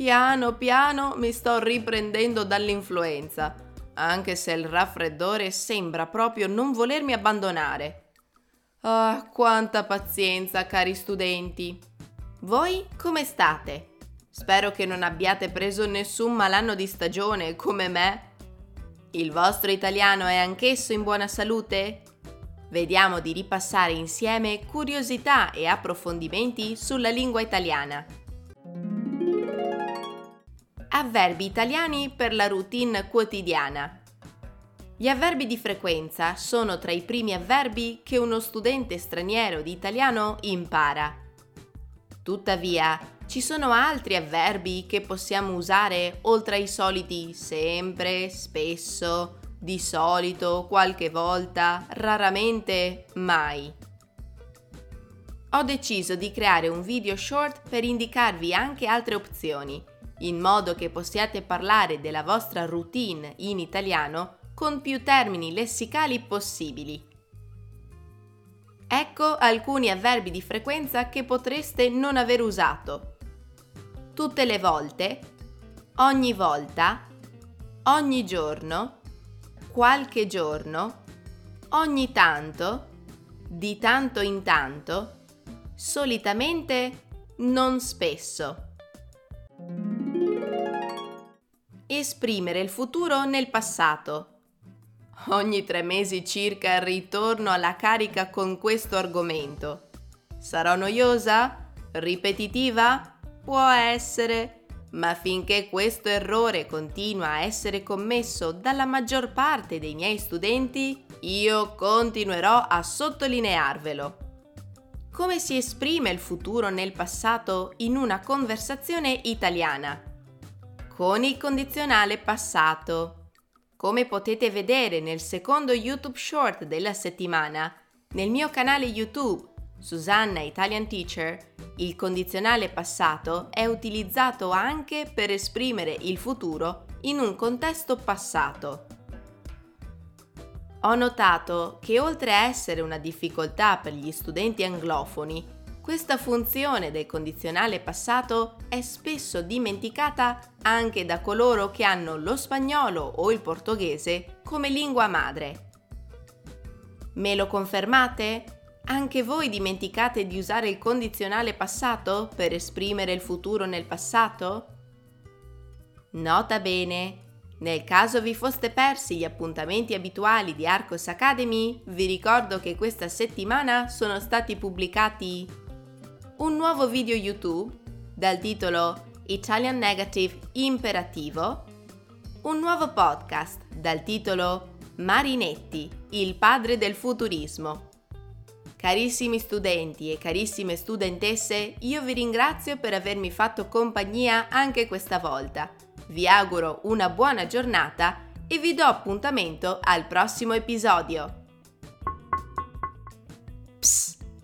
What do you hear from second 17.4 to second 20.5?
come me. Il vostro italiano è